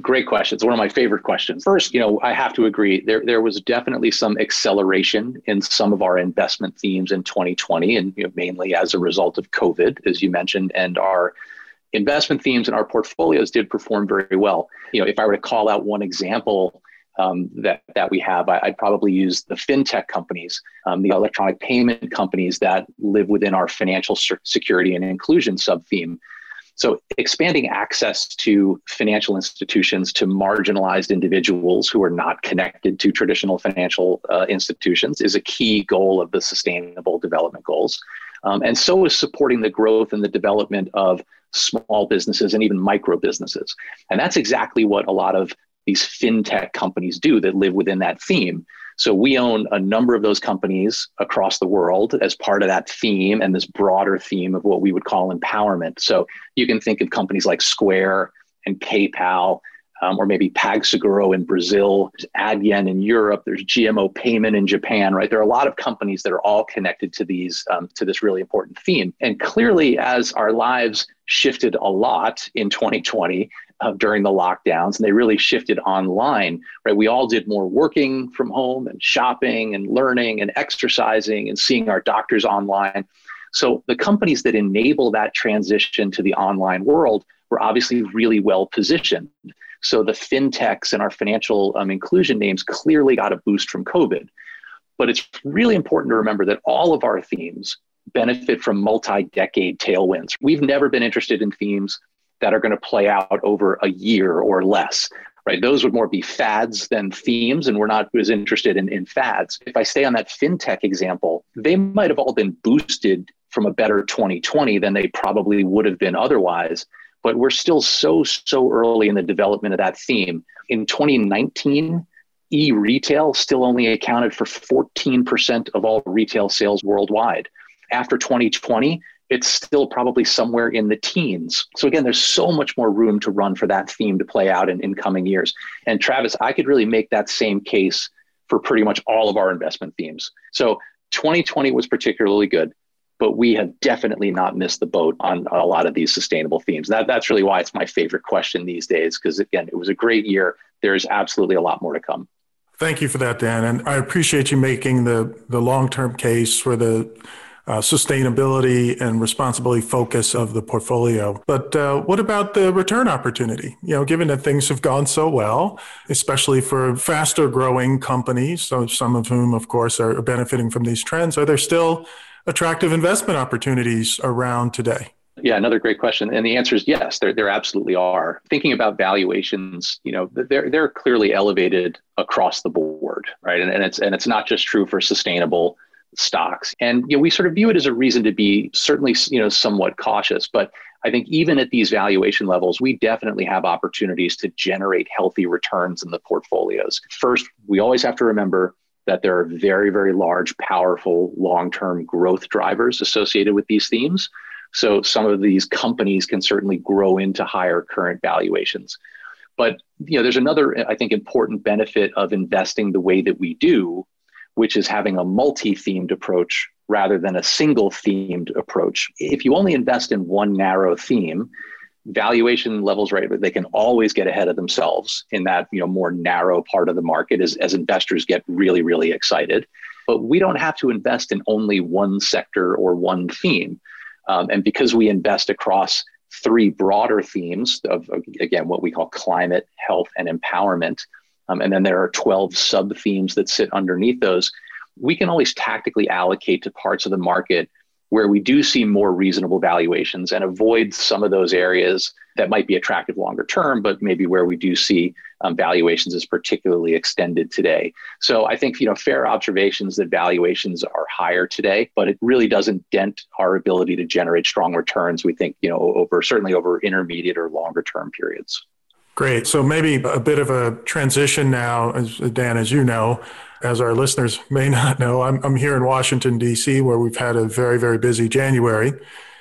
Great 0.00 0.26
question. 0.26 0.56
It's 0.56 0.64
one 0.64 0.72
of 0.72 0.78
my 0.78 0.88
favorite 0.88 1.22
questions. 1.22 1.62
First, 1.62 1.94
you 1.94 2.00
know, 2.00 2.18
I 2.22 2.32
have 2.32 2.52
to 2.54 2.66
agree. 2.66 3.02
There, 3.02 3.22
there 3.24 3.40
was 3.40 3.60
definitely 3.60 4.10
some 4.10 4.36
acceleration 4.38 5.40
in 5.46 5.62
some 5.62 5.92
of 5.92 6.02
our 6.02 6.18
investment 6.18 6.76
themes 6.78 7.12
in 7.12 7.22
2020, 7.22 7.96
and 7.96 8.12
you 8.16 8.24
know, 8.24 8.32
mainly 8.34 8.74
as 8.74 8.94
a 8.94 8.98
result 8.98 9.38
of 9.38 9.52
COVID, 9.52 9.98
as 10.06 10.22
you 10.22 10.30
mentioned, 10.30 10.72
and 10.74 10.98
our 10.98 11.34
investment 11.92 12.42
themes 12.42 12.68
and 12.68 12.74
our 12.74 12.84
portfolios 12.84 13.50
did 13.50 13.70
perform 13.70 14.08
very 14.08 14.36
well. 14.36 14.68
You 14.92 15.02
know, 15.02 15.06
if 15.06 15.18
I 15.18 15.26
were 15.26 15.36
to 15.36 15.40
call 15.40 15.68
out 15.68 15.84
one 15.84 16.02
example 16.02 16.82
um, 17.18 17.48
that 17.56 17.82
that 17.94 18.10
we 18.10 18.18
have, 18.20 18.48
I, 18.48 18.60
would 18.64 18.78
probably 18.78 19.12
use 19.12 19.44
the 19.44 19.54
fintech 19.54 20.08
companies, 20.08 20.60
um, 20.86 21.02
the 21.02 21.10
electronic 21.10 21.60
payment 21.60 22.10
companies 22.10 22.58
that 22.58 22.86
live 22.98 23.28
within 23.28 23.54
our 23.54 23.68
financial 23.68 24.16
security 24.42 24.94
and 24.94 25.04
inclusion 25.04 25.56
sub 25.56 25.86
theme. 25.86 26.18
So, 26.76 27.00
expanding 27.16 27.68
access 27.68 28.28
to 28.36 28.80
financial 28.86 29.34
institutions 29.34 30.12
to 30.14 30.26
marginalized 30.26 31.10
individuals 31.10 31.88
who 31.88 32.02
are 32.02 32.10
not 32.10 32.42
connected 32.42 33.00
to 33.00 33.10
traditional 33.10 33.58
financial 33.58 34.20
uh, 34.28 34.44
institutions 34.48 35.22
is 35.22 35.34
a 35.34 35.40
key 35.40 35.84
goal 35.84 36.20
of 36.20 36.30
the 36.30 36.40
Sustainable 36.40 37.18
Development 37.18 37.64
Goals. 37.64 37.98
Um, 38.44 38.62
and 38.62 38.76
so 38.76 39.06
is 39.06 39.16
supporting 39.16 39.62
the 39.62 39.70
growth 39.70 40.12
and 40.12 40.22
the 40.22 40.28
development 40.28 40.90
of 40.92 41.22
small 41.52 42.06
businesses 42.06 42.52
and 42.52 42.62
even 42.62 42.78
micro 42.78 43.16
businesses. 43.16 43.74
And 44.10 44.20
that's 44.20 44.36
exactly 44.36 44.84
what 44.84 45.08
a 45.08 45.12
lot 45.12 45.34
of 45.34 45.52
these 45.86 46.02
fintech 46.02 46.74
companies 46.74 47.18
do 47.18 47.40
that 47.40 47.54
live 47.54 47.72
within 47.72 48.00
that 48.00 48.20
theme. 48.20 48.66
So 48.96 49.14
we 49.14 49.38
own 49.38 49.66
a 49.70 49.78
number 49.78 50.14
of 50.14 50.22
those 50.22 50.40
companies 50.40 51.08
across 51.18 51.58
the 51.58 51.66
world 51.66 52.14
as 52.20 52.34
part 52.34 52.62
of 52.62 52.68
that 52.68 52.88
theme 52.88 53.42
and 53.42 53.54
this 53.54 53.66
broader 53.66 54.18
theme 54.18 54.54
of 54.54 54.64
what 54.64 54.80
we 54.80 54.90
would 54.90 55.04
call 55.04 55.34
empowerment. 55.34 56.00
So 56.00 56.26
you 56.54 56.66
can 56.66 56.80
think 56.80 57.00
of 57.00 57.10
companies 57.10 57.46
like 57.46 57.60
Square 57.60 58.32
and 58.64 58.80
PayPal, 58.80 59.60
um, 60.02 60.18
or 60.18 60.26
maybe 60.26 60.50
PagSeguro 60.50 61.34
in 61.34 61.44
Brazil, 61.44 62.12
Adyen 62.36 62.88
in 62.88 63.00
Europe, 63.00 63.42
there's 63.46 63.64
GMO 63.64 64.14
Payment 64.14 64.54
in 64.54 64.66
Japan, 64.66 65.14
right? 65.14 65.30
There 65.30 65.38
are 65.38 65.42
a 65.42 65.46
lot 65.46 65.66
of 65.66 65.76
companies 65.76 66.22
that 66.22 66.32
are 66.32 66.40
all 66.40 66.64
connected 66.64 67.12
to 67.14 67.24
these 67.24 67.64
um, 67.70 67.88
to 67.94 68.04
this 68.04 68.22
really 68.22 68.40
important 68.40 68.78
theme. 68.78 69.14
And 69.20 69.40
clearly, 69.40 69.98
as 69.98 70.32
our 70.32 70.52
lives 70.52 71.06
shifted 71.24 71.76
a 71.76 71.88
lot 71.88 72.48
in 72.54 72.68
2020, 72.68 73.48
uh, 73.80 73.92
during 73.92 74.22
the 74.22 74.30
lockdowns, 74.30 74.98
and 74.98 75.06
they 75.06 75.12
really 75.12 75.36
shifted 75.36 75.78
online. 75.80 76.60
Right, 76.84 76.96
we 76.96 77.06
all 77.06 77.26
did 77.26 77.46
more 77.48 77.66
working 77.68 78.30
from 78.30 78.50
home 78.50 78.86
and 78.86 79.02
shopping 79.02 79.74
and 79.74 79.86
learning 79.86 80.40
and 80.40 80.52
exercising 80.56 81.48
and 81.48 81.58
seeing 81.58 81.88
our 81.88 82.00
doctors 82.00 82.44
online. 82.44 83.06
So 83.52 83.82
the 83.86 83.96
companies 83.96 84.42
that 84.42 84.54
enable 84.54 85.10
that 85.12 85.34
transition 85.34 86.10
to 86.12 86.22
the 86.22 86.34
online 86.34 86.84
world 86.84 87.24
were 87.50 87.62
obviously 87.62 88.02
really 88.02 88.40
well 88.40 88.66
positioned. 88.66 89.28
So 89.82 90.02
the 90.02 90.12
fintechs 90.12 90.92
and 90.92 91.02
our 91.02 91.10
financial 91.10 91.74
um, 91.78 91.90
inclusion 91.90 92.38
names 92.38 92.62
clearly 92.62 93.16
got 93.16 93.32
a 93.32 93.36
boost 93.46 93.70
from 93.70 93.84
COVID. 93.84 94.28
But 94.98 95.10
it's 95.10 95.28
really 95.44 95.74
important 95.74 96.10
to 96.10 96.16
remember 96.16 96.44
that 96.46 96.60
all 96.64 96.92
of 96.92 97.04
our 97.04 97.20
themes 97.20 97.76
benefit 98.12 98.60
from 98.60 98.80
multi 98.80 99.24
decade 99.24 99.78
tailwinds. 99.78 100.30
We've 100.40 100.62
never 100.62 100.88
been 100.88 101.02
interested 101.02 101.42
in 101.42 101.50
themes 101.52 101.98
that 102.40 102.54
are 102.54 102.60
going 102.60 102.72
to 102.72 102.80
play 102.80 103.08
out 103.08 103.40
over 103.42 103.78
a 103.82 103.88
year 103.88 104.40
or 104.40 104.64
less. 104.64 105.08
Right, 105.46 105.62
those 105.62 105.84
would 105.84 105.94
more 105.94 106.08
be 106.08 106.22
fads 106.22 106.88
than 106.88 107.12
themes, 107.12 107.68
and 107.68 107.78
we're 107.78 107.86
not 107.86 108.08
as 108.18 108.30
interested 108.30 108.76
in, 108.76 108.88
in 108.88 109.06
fads. 109.06 109.60
If 109.64 109.76
I 109.76 109.84
stay 109.84 110.04
on 110.04 110.12
that 110.14 110.28
fintech 110.28 110.78
example, 110.82 111.44
they 111.54 111.76
might 111.76 112.10
have 112.10 112.18
all 112.18 112.32
been 112.32 112.50
boosted 112.50 113.30
from 113.50 113.64
a 113.64 113.72
better 113.72 114.02
2020 114.02 114.80
than 114.80 114.92
they 114.92 115.06
probably 115.06 115.62
would 115.62 115.84
have 115.86 116.00
been 116.00 116.16
otherwise. 116.16 116.84
But 117.22 117.36
we're 117.36 117.50
still 117.50 117.80
so, 117.80 118.24
so 118.24 118.72
early 118.72 119.08
in 119.08 119.14
the 119.14 119.22
development 119.22 119.72
of 119.72 119.78
that 119.78 119.96
theme. 119.96 120.44
In 120.68 120.84
2019, 120.84 122.04
e 122.52 122.72
retail 122.72 123.34
still 123.34 123.64
only 123.64 123.86
accounted 123.88 124.34
for 124.34 124.44
14% 124.44 125.68
of 125.74 125.84
all 125.84 126.02
retail 126.06 126.48
sales 126.48 126.84
worldwide. 126.84 127.48
After 127.90 128.18
2020, 128.18 129.00
it's 129.28 129.48
still 129.48 129.86
probably 129.86 130.24
somewhere 130.24 130.68
in 130.68 130.88
the 130.88 130.96
teens. 130.96 131.66
So 131.76 131.88
again, 131.88 132.04
there's 132.04 132.22
so 132.22 132.52
much 132.52 132.76
more 132.76 132.90
room 132.90 133.18
to 133.20 133.30
run 133.30 133.54
for 133.54 133.66
that 133.66 133.90
theme 133.90 134.18
to 134.18 134.24
play 134.24 134.50
out 134.50 134.68
in, 134.68 134.80
in 134.80 134.94
coming 134.94 135.26
years. 135.26 135.52
And 135.86 136.00
Travis, 136.00 136.36
I 136.40 136.52
could 136.52 136.66
really 136.66 136.84
make 136.84 137.10
that 137.10 137.28
same 137.28 137.60
case 137.60 138.08
for 138.48 138.60
pretty 138.60 138.84
much 138.84 139.02
all 139.06 139.28
of 139.28 139.36
our 139.36 139.50
investment 139.50 139.94
themes. 139.96 140.30
So 140.52 140.78
2020 141.10 141.72
was 141.72 141.88
particularly 141.88 142.46
good, 142.46 142.72
but 143.18 143.36
we 143.36 143.54
have 143.54 143.78
definitely 143.80 144.30
not 144.30 144.56
missed 144.56 144.78
the 144.78 144.86
boat 144.86 145.16
on 145.20 145.46
a 145.50 145.66
lot 145.66 145.86
of 145.86 145.94
these 145.94 146.14
sustainable 146.14 146.60
themes. 146.60 146.88
That, 146.88 147.08
that's 147.08 147.28
really 147.28 147.42
why 147.42 147.60
it's 147.60 147.74
my 147.74 147.86
favorite 147.86 148.22
question 148.22 148.64
these 148.64 148.86
days, 148.86 149.18
because 149.18 149.40
again, 149.40 149.68
it 149.68 149.76
was 149.76 149.88
a 149.88 149.94
great 149.94 150.26
year. 150.26 150.56
There's 150.82 151.06
absolutely 151.06 151.56
a 151.56 151.60
lot 151.60 151.82
more 151.82 151.94
to 151.94 152.00
come. 152.00 152.28
Thank 152.78 153.00
you 153.00 153.08
for 153.08 153.18
that, 153.18 153.38
Dan. 153.38 153.64
And 153.64 153.88
I 153.88 153.96
appreciate 153.96 154.50
you 154.50 154.58
making 154.58 155.04
the, 155.04 155.36
the 155.48 155.62
long 155.62 155.88
term 155.88 156.14
case 156.14 156.60
for 156.60 156.76
the 156.76 157.10
uh, 157.66 157.78
sustainability 157.78 159.00
and 159.00 159.20
responsibility 159.20 159.80
focus 159.80 160.34
of 160.34 160.54
the 160.54 160.62
portfolio. 160.62 161.42
But 161.46 161.74
uh, 161.74 162.00
what 162.02 162.20
about 162.20 162.54
the 162.54 162.72
return 162.72 163.08
opportunity? 163.08 163.76
You 163.82 163.94
know, 163.94 164.04
given 164.04 164.28
that 164.28 164.42
things 164.42 164.68
have 164.68 164.82
gone 164.82 165.06
so 165.06 165.28
well, 165.28 165.80
especially 166.08 166.60
for 166.60 166.96
faster 166.96 167.48
growing 167.48 168.00
companies, 168.00 168.62
so 168.62 168.86
some 168.86 169.16
of 169.16 169.26
whom, 169.26 169.54
of 169.54 169.68
course, 169.68 169.98
are 169.98 170.22
benefiting 170.22 170.70
from 170.70 170.84
these 170.84 171.02
trends, 171.02 171.36
are 171.36 171.44
there 171.44 171.58
still 171.58 172.06
attractive 172.46 172.92
investment 172.92 173.36
opportunities 173.36 174.20
around 174.22 174.72
today? 174.72 175.12
Yeah, 175.42 175.56
another 175.56 175.78
great 175.78 175.98
question. 175.98 176.32
And 176.32 176.46
the 176.46 176.56
answer 176.56 176.74
is 176.74 176.88
yes, 176.88 177.18
there, 177.18 177.34
there 177.34 177.50
absolutely 177.50 177.94
are. 177.94 178.40
Thinking 178.48 178.72
about 178.72 178.96
valuations, 178.96 180.00
you 180.02 180.12
know, 180.12 180.30
they're, 180.32 180.70
they're 180.70 180.88
clearly 180.88 181.34
elevated 181.34 181.98
across 182.16 182.62
the 182.62 182.70
board, 182.70 183.26
right? 183.42 183.60
And, 183.60 183.70
and, 183.70 183.82
it's, 183.84 183.98
and 183.98 184.14
it's 184.14 184.26
not 184.26 184.46
just 184.46 184.66
true 184.66 184.86
for 184.86 184.98
sustainable 185.00 185.76
stocks. 186.16 186.74
And 186.80 187.04
you 187.08 187.16
know, 187.16 187.20
we 187.20 187.30
sort 187.30 187.46
of 187.46 187.54
view 187.54 187.70
it 187.70 187.76
as 187.76 187.86
a 187.86 187.92
reason 187.92 188.24
to 188.24 188.32
be 188.32 188.70
certainly 188.74 189.14
you 189.30 189.40
know 189.40 189.48
somewhat 189.48 189.96
cautious. 189.96 190.48
But 190.48 190.70
I 191.04 191.10
think 191.10 191.28
even 191.28 191.58
at 191.58 191.70
these 191.70 191.90
valuation 191.90 192.46
levels, 192.46 192.80
we 192.80 192.98
definitely 192.98 193.44
have 193.44 193.64
opportunities 193.64 194.36
to 194.38 194.48
generate 194.56 195.08
healthy 195.14 195.46
returns 195.46 196.02
in 196.02 196.10
the 196.10 196.18
portfolios. 196.18 197.00
First, 197.10 197.46
we 197.66 197.78
always 197.78 198.02
have 198.02 198.16
to 198.16 198.24
remember 198.24 198.74
that 199.06 199.22
there 199.22 199.38
are 199.38 199.44
very, 199.44 199.90
very 199.90 200.12
large, 200.12 200.56
powerful 200.56 201.32
long-term 201.36 202.04
growth 202.06 202.48
drivers 202.48 203.00
associated 203.00 203.54
with 203.54 203.66
these 203.68 203.88
themes. 203.88 204.28
So 204.72 205.00
some 205.00 205.26
of 205.26 205.40
these 205.40 205.64
companies 205.64 206.26
can 206.26 206.42
certainly 206.42 206.76
grow 206.76 207.18
into 207.18 207.44
higher 207.44 207.82
current 207.82 208.20
valuations. 208.20 208.98
But 209.56 209.76
you 210.04 210.18
know, 210.18 210.22
there's 210.22 210.36
another, 210.36 210.76
I 210.88 210.96
think, 210.96 211.12
important 211.12 211.62
benefit 211.62 212.12
of 212.14 212.32
investing 212.32 212.92
the 212.92 213.00
way 213.00 213.22
that 213.22 213.38
we 213.38 213.54
do, 213.54 214.06
which 214.56 214.76
is 214.76 214.86
having 214.86 215.16
a 215.16 215.24
multi-themed 215.24 216.10
approach 216.10 216.68
rather 216.88 217.18
than 217.18 217.36
a 217.36 217.42
single 217.42 217.90
themed 217.90 218.54
approach. 218.56 219.08
If 219.18 219.44
you 219.44 219.54
only 219.54 219.72
invest 219.72 220.12
in 220.12 220.26
one 220.26 220.52
narrow 220.52 220.96
theme, 220.96 221.50
valuation 222.06 222.82
levels 222.82 223.10
right 223.10 223.28
they 223.40 223.50
can 223.50 223.64
always 223.66 224.12
get 224.12 224.28
ahead 224.28 224.46
of 224.46 224.54
themselves 224.54 225.24
in 225.32 225.42
that 225.42 225.66
you 225.72 225.80
know 225.80 225.88
more 225.88 226.12
narrow 226.12 226.62
part 226.70 226.88
of 226.88 226.94
the 226.94 227.02
market 227.02 227.40
as, 227.40 227.56
as 227.56 227.74
investors 227.74 228.24
get 228.24 228.44
really 228.46 228.80
really 228.80 229.10
excited 229.10 229.66
but 230.06 230.22
we 230.22 230.38
don't 230.38 230.60
have 230.60 230.76
to 230.76 230.88
invest 230.88 231.32
in 231.32 231.42
only 231.48 231.80
one 231.80 232.20
sector 232.20 232.76
or 232.76 232.94
one 232.94 233.28
theme 233.28 233.80
um, 234.28 234.48
and 234.50 234.62
because 234.62 234.94
we 234.94 235.08
invest 235.08 235.50
across 235.50 236.04
three 236.32 236.70
broader 236.70 237.22
themes 237.22 237.80
of 237.88 238.08
again 238.38 238.68
what 238.68 238.82
we 238.82 238.92
call 238.92 239.08
climate 239.08 239.66
health 239.76 240.08
and 240.16 240.28
empowerment 240.28 241.00
um, 241.48 241.60
and 241.60 241.72
then 241.72 241.82
there 241.82 242.02
are 242.02 242.10
12 242.10 242.56
sub 242.56 242.96
themes 242.96 243.34
that 243.34 243.48
sit 243.48 243.72
underneath 243.72 244.20
those. 244.20 244.52
We 244.98 245.16
can 245.16 245.28
always 245.28 245.54
tactically 245.54 246.08
allocate 246.08 246.62
to 246.62 246.70
parts 246.70 247.04
of 247.06 247.10
the 247.10 247.18
market 247.18 247.70
where 248.10 248.28
we 248.28 248.40
do 248.40 248.62
see 248.62 248.84
more 248.84 249.12
reasonable 249.12 249.58
valuations 249.58 250.32
and 250.32 250.44
avoid 250.44 250.94
some 250.94 251.22
of 251.22 251.30
those 251.30 251.52
areas 251.52 252.12
that 252.36 252.48
might 252.50 252.66
be 252.66 252.76
attractive 252.76 253.16
longer 253.16 253.44
term, 253.44 253.82
but 253.82 254.00
maybe 254.00 254.26
where 254.26 254.44
we 254.44 254.56
do 254.56 254.76
see 254.76 255.14
um, 255.40 255.56
valuations 255.56 256.14
as 256.14 256.24
particularly 256.24 256.94
extended 256.94 257.50
today. 257.50 257.92
So 258.20 258.46
I 258.46 258.56
think 258.56 258.80
you 258.80 258.86
know 258.86 258.94
fair 258.94 259.26
observations 259.26 259.96
that 259.96 260.08
valuations 260.08 260.84
are 260.84 261.06
higher 261.10 261.46
today, 261.46 261.90
but 261.96 262.08
it 262.08 262.18
really 262.20 262.46
doesn't 262.46 262.88
dent 262.90 263.22
our 263.38 263.56
ability 263.56 263.96
to 263.96 264.04
generate 264.04 264.46
strong 264.46 264.74
returns. 264.74 265.24
We 265.24 265.34
think 265.34 265.56
you 265.60 265.68
know 265.68 265.78
over 265.78 266.22
certainly 266.22 266.54
over 266.54 266.78
intermediate 266.80 267.38
or 267.38 267.50
longer 267.50 267.82
term 267.82 268.10
periods. 268.12 268.64
Great. 269.16 269.46
So 269.46 269.62
maybe 269.62 269.94
a 269.94 270.20
bit 270.20 270.38
of 270.38 270.50
a 270.50 270.76
transition 270.84 271.50
now, 271.50 271.90
as 271.92 272.18
Dan, 272.18 272.58
as 272.58 272.70
you 272.70 272.84
know, 272.84 273.22
as 273.62 273.80
our 273.80 273.94
listeners 273.94 274.38
may 274.50 274.68
not 274.80 275.00
know, 275.00 275.22
I'm, 275.22 275.42
I'm 275.42 275.56
here 275.56 275.74
in 275.74 275.84
Washington, 275.84 276.36
D.C., 276.38 276.82
where 276.82 276.98
we've 276.98 277.16
had 277.16 277.34
a 277.34 277.46
very, 277.46 277.78
very 277.78 277.96
busy 277.96 278.28
January. 278.28 278.92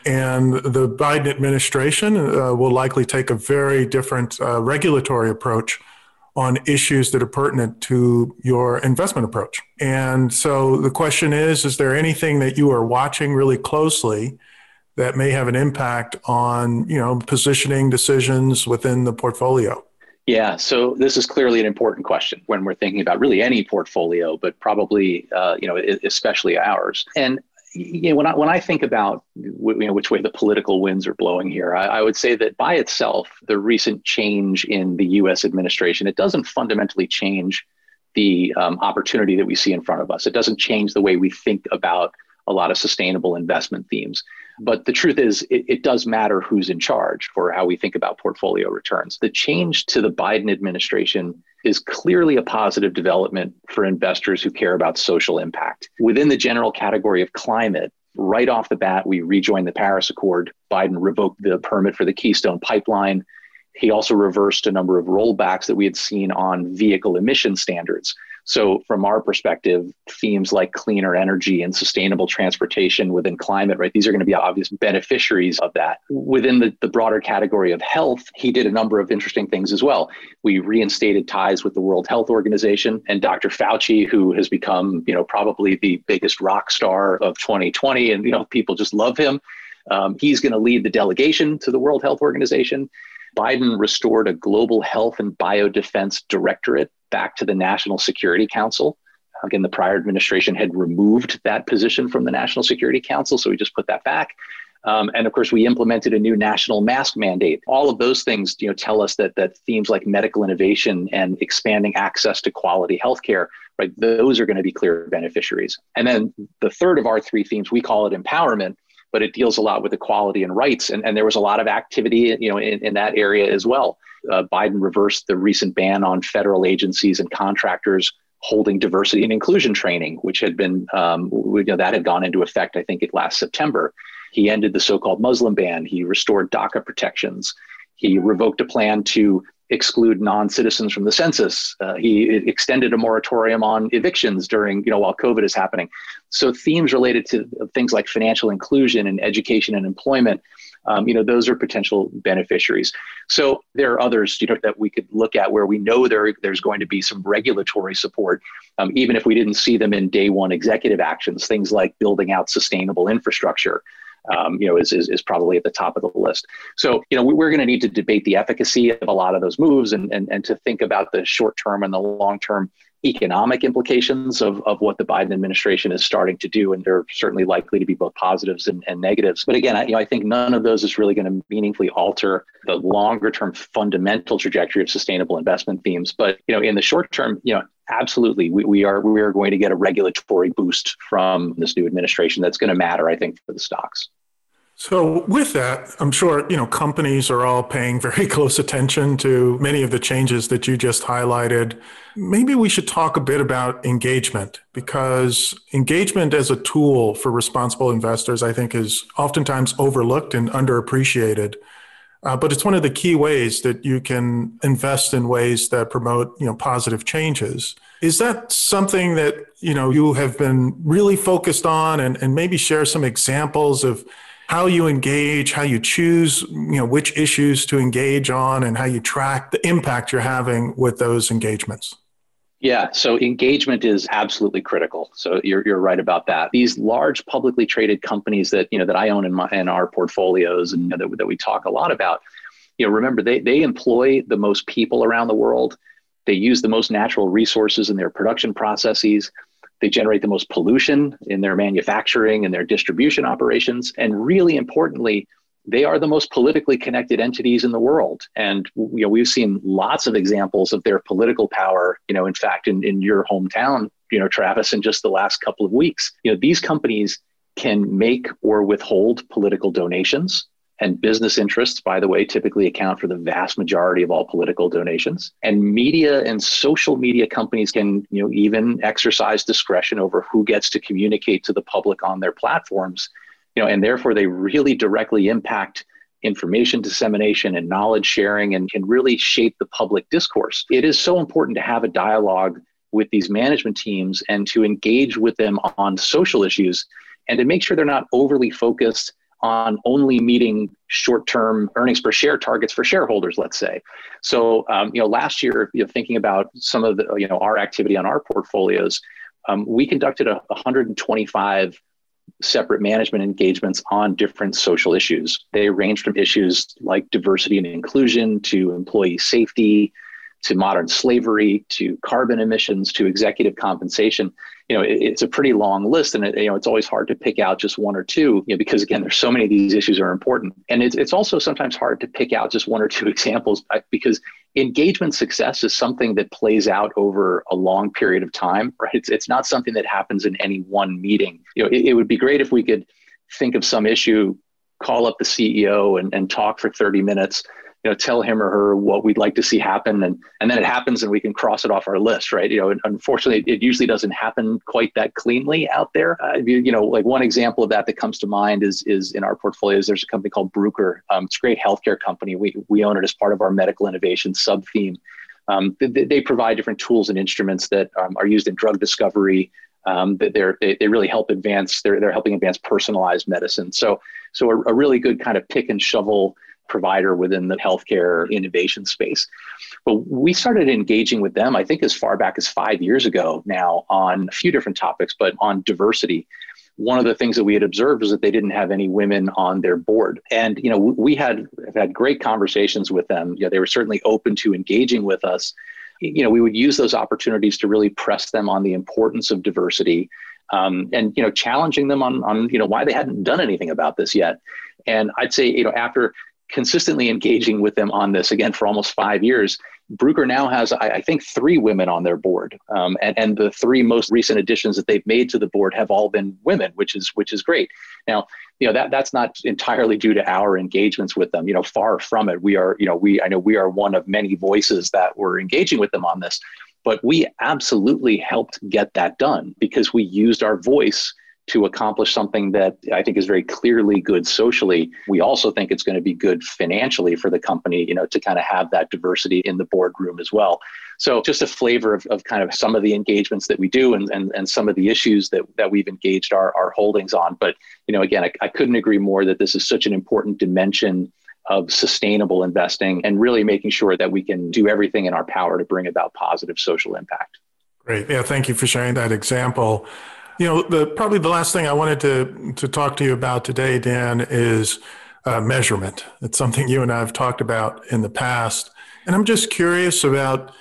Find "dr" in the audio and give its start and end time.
83.19-83.49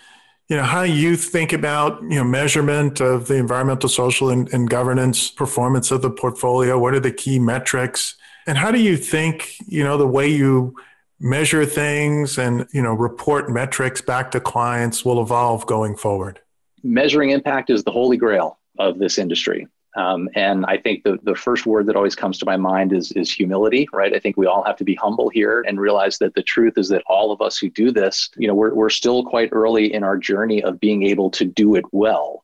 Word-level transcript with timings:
you 0.48 0.56
know 0.56 0.62
how 0.62 0.82
you 0.82 1.16
think 1.16 1.52
about 1.52 2.00
you 2.02 2.16
know 2.16 2.24
measurement 2.24 3.00
of 3.00 3.26
the 3.26 3.34
environmental, 3.34 3.88
social, 3.88 4.30
and, 4.30 4.52
and 4.52 4.70
governance 4.70 5.30
performance 5.30 5.90
of 5.90 6.02
the 6.02 6.10
portfolio. 6.10 6.78
What 6.78 6.94
are 6.94 7.00
the 7.00 7.12
key 7.12 7.40
metrics, 7.40 8.14
and 8.46 8.56
how 8.56 8.70
do 8.70 8.80
you 8.80 8.96
think 8.96 9.56
you 9.66 9.82
know 9.82 9.98
the 9.98 10.06
way 10.06 10.28
you 10.28 10.76
measure 11.18 11.66
things 11.66 12.38
and 12.38 12.68
you 12.72 12.82
know 12.82 12.94
report 12.94 13.50
metrics 13.50 14.00
back 14.00 14.30
to 14.32 14.40
clients 14.40 15.04
will 15.04 15.20
evolve 15.20 15.66
going 15.66 15.96
forward? 15.96 16.40
Measuring 16.84 17.30
impact 17.30 17.70
is 17.70 17.82
the 17.82 17.90
holy 17.90 18.16
grail 18.16 18.58
of 18.78 18.98
this 18.98 19.18
industry. 19.18 19.66
Um, 19.96 20.28
and 20.34 20.66
I 20.66 20.78
think 20.78 21.04
the, 21.04 21.18
the 21.22 21.36
first 21.36 21.66
word 21.66 21.86
that 21.86 21.94
always 21.94 22.16
comes 22.16 22.38
to 22.38 22.46
my 22.46 22.56
mind 22.56 22.92
is, 22.92 23.12
is 23.12 23.32
humility, 23.32 23.88
right? 23.92 24.12
I 24.12 24.18
think 24.18 24.36
we 24.36 24.46
all 24.46 24.64
have 24.64 24.76
to 24.78 24.84
be 24.84 24.96
humble 24.96 25.28
here 25.28 25.62
and 25.66 25.78
realize 25.78 26.18
that 26.18 26.34
the 26.34 26.42
truth 26.42 26.76
is 26.76 26.88
that 26.88 27.04
all 27.06 27.30
of 27.30 27.40
us 27.40 27.58
who 27.58 27.70
do 27.70 27.92
this, 27.92 28.28
you 28.36 28.48
know, 28.48 28.54
we're, 28.54 28.74
we're 28.74 28.90
still 28.90 29.24
quite 29.24 29.50
early 29.52 29.92
in 29.92 30.02
our 30.02 30.18
journey 30.18 30.62
of 30.64 30.80
being 30.80 31.04
able 31.04 31.30
to 31.30 31.44
do 31.44 31.76
it 31.76 31.84
well. 31.92 32.42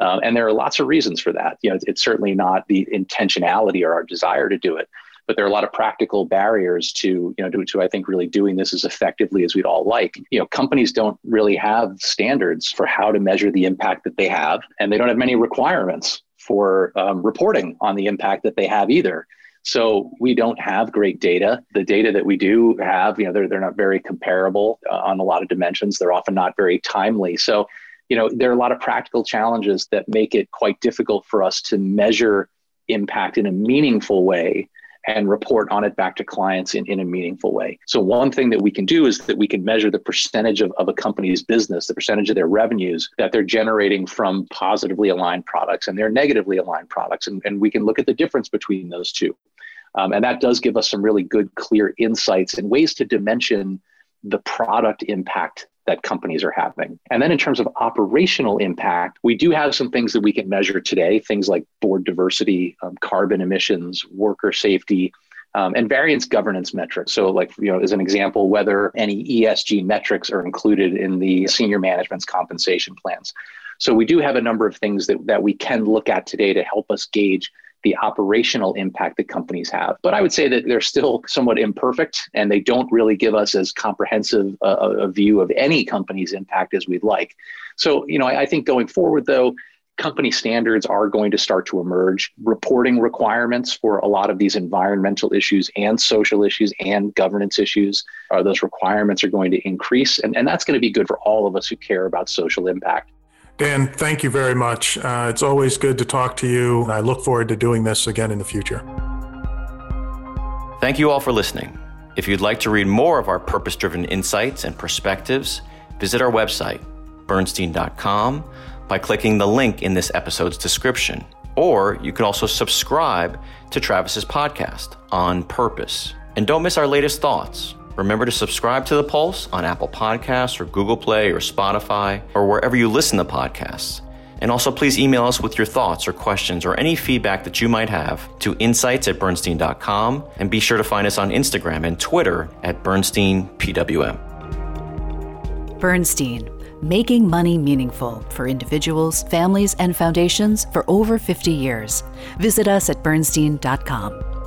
Um, 0.00 0.20
and 0.22 0.34
there 0.34 0.46
are 0.46 0.52
lots 0.52 0.78
of 0.78 0.86
reasons 0.86 1.20
for 1.20 1.32
that. 1.32 1.58
You 1.60 1.70
know, 1.70 1.76
it's, 1.76 1.84
it's 1.86 2.02
certainly 2.02 2.34
not 2.34 2.66
the 2.68 2.88
intentionality 2.90 3.84
or 3.84 3.92
our 3.92 4.04
desire 4.04 4.48
to 4.48 4.56
do 4.56 4.76
it, 4.76 4.88
but 5.28 5.36
there 5.36 5.44
are 5.44 5.48
a 5.48 5.52
lot 5.52 5.62
of 5.62 5.72
practical 5.72 6.24
barriers 6.24 6.92
to 6.92 7.32
you 7.38 7.44
know 7.44 7.50
to, 7.50 7.64
to 7.64 7.80
i 7.80 7.86
think 7.86 8.08
really 8.08 8.26
doing 8.26 8.56
this 8.56 8.74
as 8.74 8.82
effectively 8.82 9.44
as 9.44 9.54
we'd 9.54 9.66
all 9.66 9.84
like 9.84 10.16
you 10.30 10.38
know 10.38 10.46
companies 10.46 10.90
don't 10.90 11.20
really 11.22 11.54
have 11.54 11.94
standards 12.00 12.72
for 12.72 12.86
how 12.86 13.12
to 13.12 13.20
measure 13.20 13.52
the 13.52 13.64
impact 13.64 14.02
that 14.02 14.16
they 14.16 14.26
have 14.26 14.60
and 14.80 14.90
they 14.90 14.98
don't 14.98 15.08
have 15.08 15.18
many 15.18 15.36
requirements 15.36 16.22
for 16.38 16.92
um, 16.96 17.22
reporting 17.22 17.76
on 17.80 17.94
the 17.94 18.06
impact 18.06 18.42
that 18.42 18.56
they 18.56 18.66
have 18.66 18.90
either 18.90 19.26
so 19.64 20.10
we 20.18 20.34
don't 20.34 20.58
have 20.58 20.92
great 20.92 21.20
data. 21.20 21.62
The 21.74 21.84
data 21.84 22.10
that 22.12 22.24
we 22.24 22.38
do 22.38 22.78
have, 22.78 23.18
you 23.18 23.26
know, 23.26 23.34
they're, 23.34 23.48
they're 23.48 23.60
not 23.60 23.76
very 23.76 24.00
comparable 24.00 24.78
uh, 24.90 24.96
on 24.96 25.20
a 25.20 25.24
lot 25.24 25.42
of 25.42 25.48
dimensions. 25.48 25.98
They're 25.98 26.12
often 26.12 26.32
not 26.32 26.56
very 26.56 26.78
timely. 26.78 27.36
So, 27.36 27.66
you 28.08 28.16
know, 28.16 28.30
there 28.32 28.48
are 28.48 28.54
a 28.54 28.56
lot 28.58 28.72
of 28.72 28.80
practical 28.80 29.24
challenges 29.24 29.86
that 29.90 30.08
make 30.08 30.34
it 30.34 30.50
quite 30.52 30.80
difficult 30.80 31.26
for 31.26 31.42
us 31.42 31.60
to 31.62 31.76
measure 31.76 32.48
impact 32.86 33.36
in 33.36 33.44
a 33.44 33.52
meaningful 33.52 34.24
way 34.24 34.70
and 35.08 35.28
report 35.28 35.70
on 35.70 35.84
it 35.84 35.96
back 35.96 36.14
to 36.16 36.22
clients 36.22 36.74
in, 36.74 36.84
in 36.86 37.00
a 37.00 37.04
meaningful 37.04 37.52
way. 37.52 37.78
So, 37.86 37.98
one 37.98 38.30
thing 38.30 38.50
that 38.50 38.60
we 38.60 38.70
can 38.70 38.84
do 38.84 39.06
is 39.06 39.18
that 39.20 39.38
we 39.38 39.48
can 39.48 39.64
measure 39.64 39.90
the 39.90 39.98
percentage 39.98 40.60
of, 40.60 40.70
of 40.76 40.88
a 40.88 40.92
company's 40.92 41.42
business, 41.42 41.86
the 41.86 41.94
percentage 41.94 42.28
of 42.28 42.36
their 42.36 42.46
revenues 42.46 43.08
that 43.16 43.32
they're 43.32 43.42
generating 43.42 44.06
from 44.06 44.46
positively 44.50 45.08
aligned 45.08 45.46
products 45.46 45.88
and 45.88 45.98
their 45.98 46.10
negatively 46.10 46.58
aligned 46.58 46.90
products. 46.90 47.26
And, 47.26 47.40
and 47.46 47.58
we 47.58 47.70
can 47.70 47.86
look 47.86 47.98
at 47.98 48.04
the 48.04 48.12
difference 48.12 48.50
between 48.50 48.90
those 48.90 49.10
two. 49.10 49.34
Um, 49.94 50.12
and 50.12 50.22
that 50.22 50.42
does 50.42 50.60
give 50.60 50.76
us 50.76 50.90
some 50.90 51.02
really 51.02 51.22
good, 51.22 51.54
clear 51.54 51.94
insights 51.96 52.58
and 52.58 52.68
ways 52.68 52.92
to 52.94 53.06
dimension 53.06 53.80
the 54.22 54.38
product 54.40 55.04
impact 55.04 55.68
that 55.88 56.02
companies 56.02 56.44
are 56.44 56.50
having. 56.50 56.98
And 57.10 57.22
then 57.22 57.32
in 57.32 57.38
terms 57.38 57.58
of 57.58 57.68
operational 57.76 58.58
impact, 58.58 59.18
we 59.22 59.34
do 59.34 59.50
have 59.50 59.74
some 59.74 59.90
things 59.90 60.12
that 60.12 60.20
we 60.20 60.34
can 60.34 60.46
measure 60.46 60.80
today, 60.80 61.18
things 61.18 61.48
like 61.48 61.64
board 61.80 62.04
diversity, 62.04 62.76
um, 62.82 62.96
carbon 63.00 63.40
emissions, 63.40 64.04
worker 64.10 64.52
safety, 64.52 65.14
um, 65.54 65.74
and 65.74 65.88
variance 65.88 66.26
governance 66.26 66.74
metrics. 66.74 67.12
So, 67.12 67.30
like, 67.30 67.56
you 67.56 67.72
know, 67.72 67.80
as 67.80 67.92
an 67.92 68.02
example, 68.02 68.50
whether 68.50 68.92
any 68.96 69.24
ESG 69.24 69.82
metrics 69.82 70.30
are 70.30 70.44
included 70.44 70.94
in 70.94 71.18
the 71.18 71.48
senior 71.48 71.78
management's 71.78 72.26
compensation 72.26 72.94
plans. 72.94 73.32
So, 73.78 73.94
we 73.94 74.04
do 74.04 74.18
have 74.18 74.36
a 74.36 74.42
number 74.42 74.66
of 74.66 74.76
things 74.76 75.06
that, 75.06 75.26
that 75.26 75.42
we 75.42 75.54
can 75.54 75.86
look 75.86 76.10
at 76.10 76.26
today 76.26 76.52
to 76.52 76.62
help 76.62 76.90
us 76.90 77.06
gauge 77.06 77.50
the 77.84 77.96
operational 77.98 78.74
impact 78.74 79.16
that 79.16 79.28
companies 79.28 79.70
have. 79.70 79.96
But 80.02 80.14
I 80.14 80.20
would 80.20 80.32
say 80.32 80.48
that 80.48 80.64
they're 80.66 80.80
still 80.80 81.22
somewhat 81.26 81.58
imperfect 81.58 82.28
and 82.34 82.50
they 82.50 82.60
don't 82.60 82.90
really 82.90 83.16
give 83.16 83.34
us 83.34 83.54
as 83.54 83.72
comprehensive 83.72 84.56
a, 84.62 84.68
a 84.68 85.08
view 85.08 85.40
of 85.40 85.50
any 85.56 85.84
company's 85.84 86.32
impact 86.32 86.74
as 86.74 86.86
we'd 86.86 87.04
like. 87.04 87.36
So, 87.76 88.06
you 88.08 88.18
know, 88.18 88.26
I, 88.26 88.42
I 88.42 88.46
think 88.46 88.66
going 88.66 88.88
forward, 88.88 89.26
though, 89.26 89.54
company 89.98 90.30
standards 90.30 90.86
are 90.86 91.08
going 91.08 91.30
to 91.32 91.38
start 91.38 91.66
to 91.66 91.80
emerge. 91.80 92.32
Reporting 92.42 93.00
requirements 93.00 93.74
for 93.74 93.98
a 93.98 94.06
lot 94.06 94.30
of 94.30 94.38
these 94.38 94.56
environmental 94.56 95.32
issues 95.32 95.70
and 95.76 96.00
social 96.00 96.44
issues 96.44 96.72
and 96.80 97.14
governance 97.14 97.58
issues, 97.58 98.04
uh, 98.30 98.42
those 98.42 98.62
requirements 98.62 99.22
are 99.24 99.28
going 99.28 99.50
to 99.50 99.58
increase. 99.68 100.18
And, 100.20 100.36
and 100.36 100.46
that's 100.46 100.64
going 100.64 100.74
to 100.74 100.80
be 100.80 100.90
good 100.90 101.08
for 101.08 101.18
all 101.20 101.46
of 101.46 101.56
us 101.56 101.66
who 101.66 101.76
care 101.76 102.06
about 102.06 102.28
social 102.28 102.68
impact. 102.68 103.10
Dan, 103.58 103.92
thank 103.92 104.22
you 104.22 104.30
very 104.30 104.54
much. 104.54 104.96
Uh, 104.98 105.26
it's 105.28 105.42
always 105.42 105.76
good 105.76 105.98
to 105.98 106.04
talk 106.04 106.36
to 106.38 106.46
you. 106.46 106.84
I 106.84 107.00
look 107.00 107.24
forward 107.24 107.48
to 107.48 107.56
doing 107.56 107.82
this 107.82 108.06
again 108.06 108.30
in 108.30 108.38
the 108.38 108.44
future. 108.44 108.78
Thank 110.80 111.00
you 111.00 111.10
all 111.10 111.18
for 111.18 111.32
listening. 111.32 111.76
If 112.14 112.28
you'd 112.28 112.40
like 112.40 112.60
to 112.60 112.70
read 112.70 112.86
more 112.86 113.18
of 113.18 113.26
our 113.26 113.40
purpose 113.40 113.74
driven 113.74 114.04
insights 114.04 114.62
and 114.62 114.78
perspectives, 114.78 115.60
visit 115.98 116.22
our 116.22 116.30
website, 116.30 116.80
bernstein.com, 117.26 118.44
by 118.86 118.98
clicking 118.98 119.38
the 119.38 119.46
link 119.46 119.82
in 119.82 119.92
this 119.92 120.12
episode's 120.14 120.56
description. 120.56 121.24
Or 121.56 121.98
you 122.00 122.12
can 122.12 122.24
also 122.24 122.46
subscribe 122.46 123.40
to 123.72 123.80
Travis's 123.80 124.24
podcast, 124.24 124.94
On 125.10 125.42
Purpose. 125.42 126.14
And 126.36 126.46
don't 126.46 126.62
miss 126.62 126.78
our 126.78 126.86
latest 126.86 127.20
thoughts. 127.20 127.74
Remember 127.98 128.24
to 128.24 128.30
subscribe 128.30 128.86
to 128.86 128.94
The 128.94 129.02
Pulse 129.02 129.48
on 129.52 129.64
Apple 129.64 129.88
Podcasts 129.88 130.60
or 130.60 130.66
Google 130.66 130.96
Play 130.96 131.32
or 131.32 131.40
Spotify 131.40 132.22
or 132.32 132.46
wherever 132.46 132.76
you 132.76 132.88
listen 132.88 133.18
to 133.18 133.24
podcasts. 133.24 134.02
And 134.40 134.52
also, 134.52 134.70
please 134.70 135.00
email 135.00 135.24
us 135.24 135.40
with 135.40 135.58
your 135.58 135.66
thoughts 135.66 136.06
or 136.06 136.12
questions 136.12 136.64
or 136.64 136.78
any 136.78 136.94
feedback 136.94 137.42
that 137.42 137.60
you 137.60 137.68
might 137.68 137.88
have 137.88 138.38
to 138.38 138.54
insights 138.60 139.08
at 139.08 139.18
bernstein.com. 139.18 140.24
And 140.36 140.48
be 140.48 140.60
sure 140.60 140.78
to 140.78 140.84
find 140.84 141.08
us 141.08 141.18
on 141.18 141.30
Instagram 141.30 141.84
and 141.84 141.98
Twitter 141.98 142.48
at 142.62 142.84
BernsteinPWM. 142.84 145.80
Bernstein, 145.80 146.48
making 146.80 147.28
money 147.28 147.58
meaningful 147.58 148.24
for 148.30 148.46
individuals, 148.46 149.24
families, 149.24 149.74
and 149.80 149.96
foundations 149.96 150.66
for 150.66 150.84
over 150.86 151.18
50 151.18 151.50
years. 151.50 152.04
Visit 152.38 152.68
us 152.68 152.88
at 152.88 153.02
bernstein.com. 153.02 154.37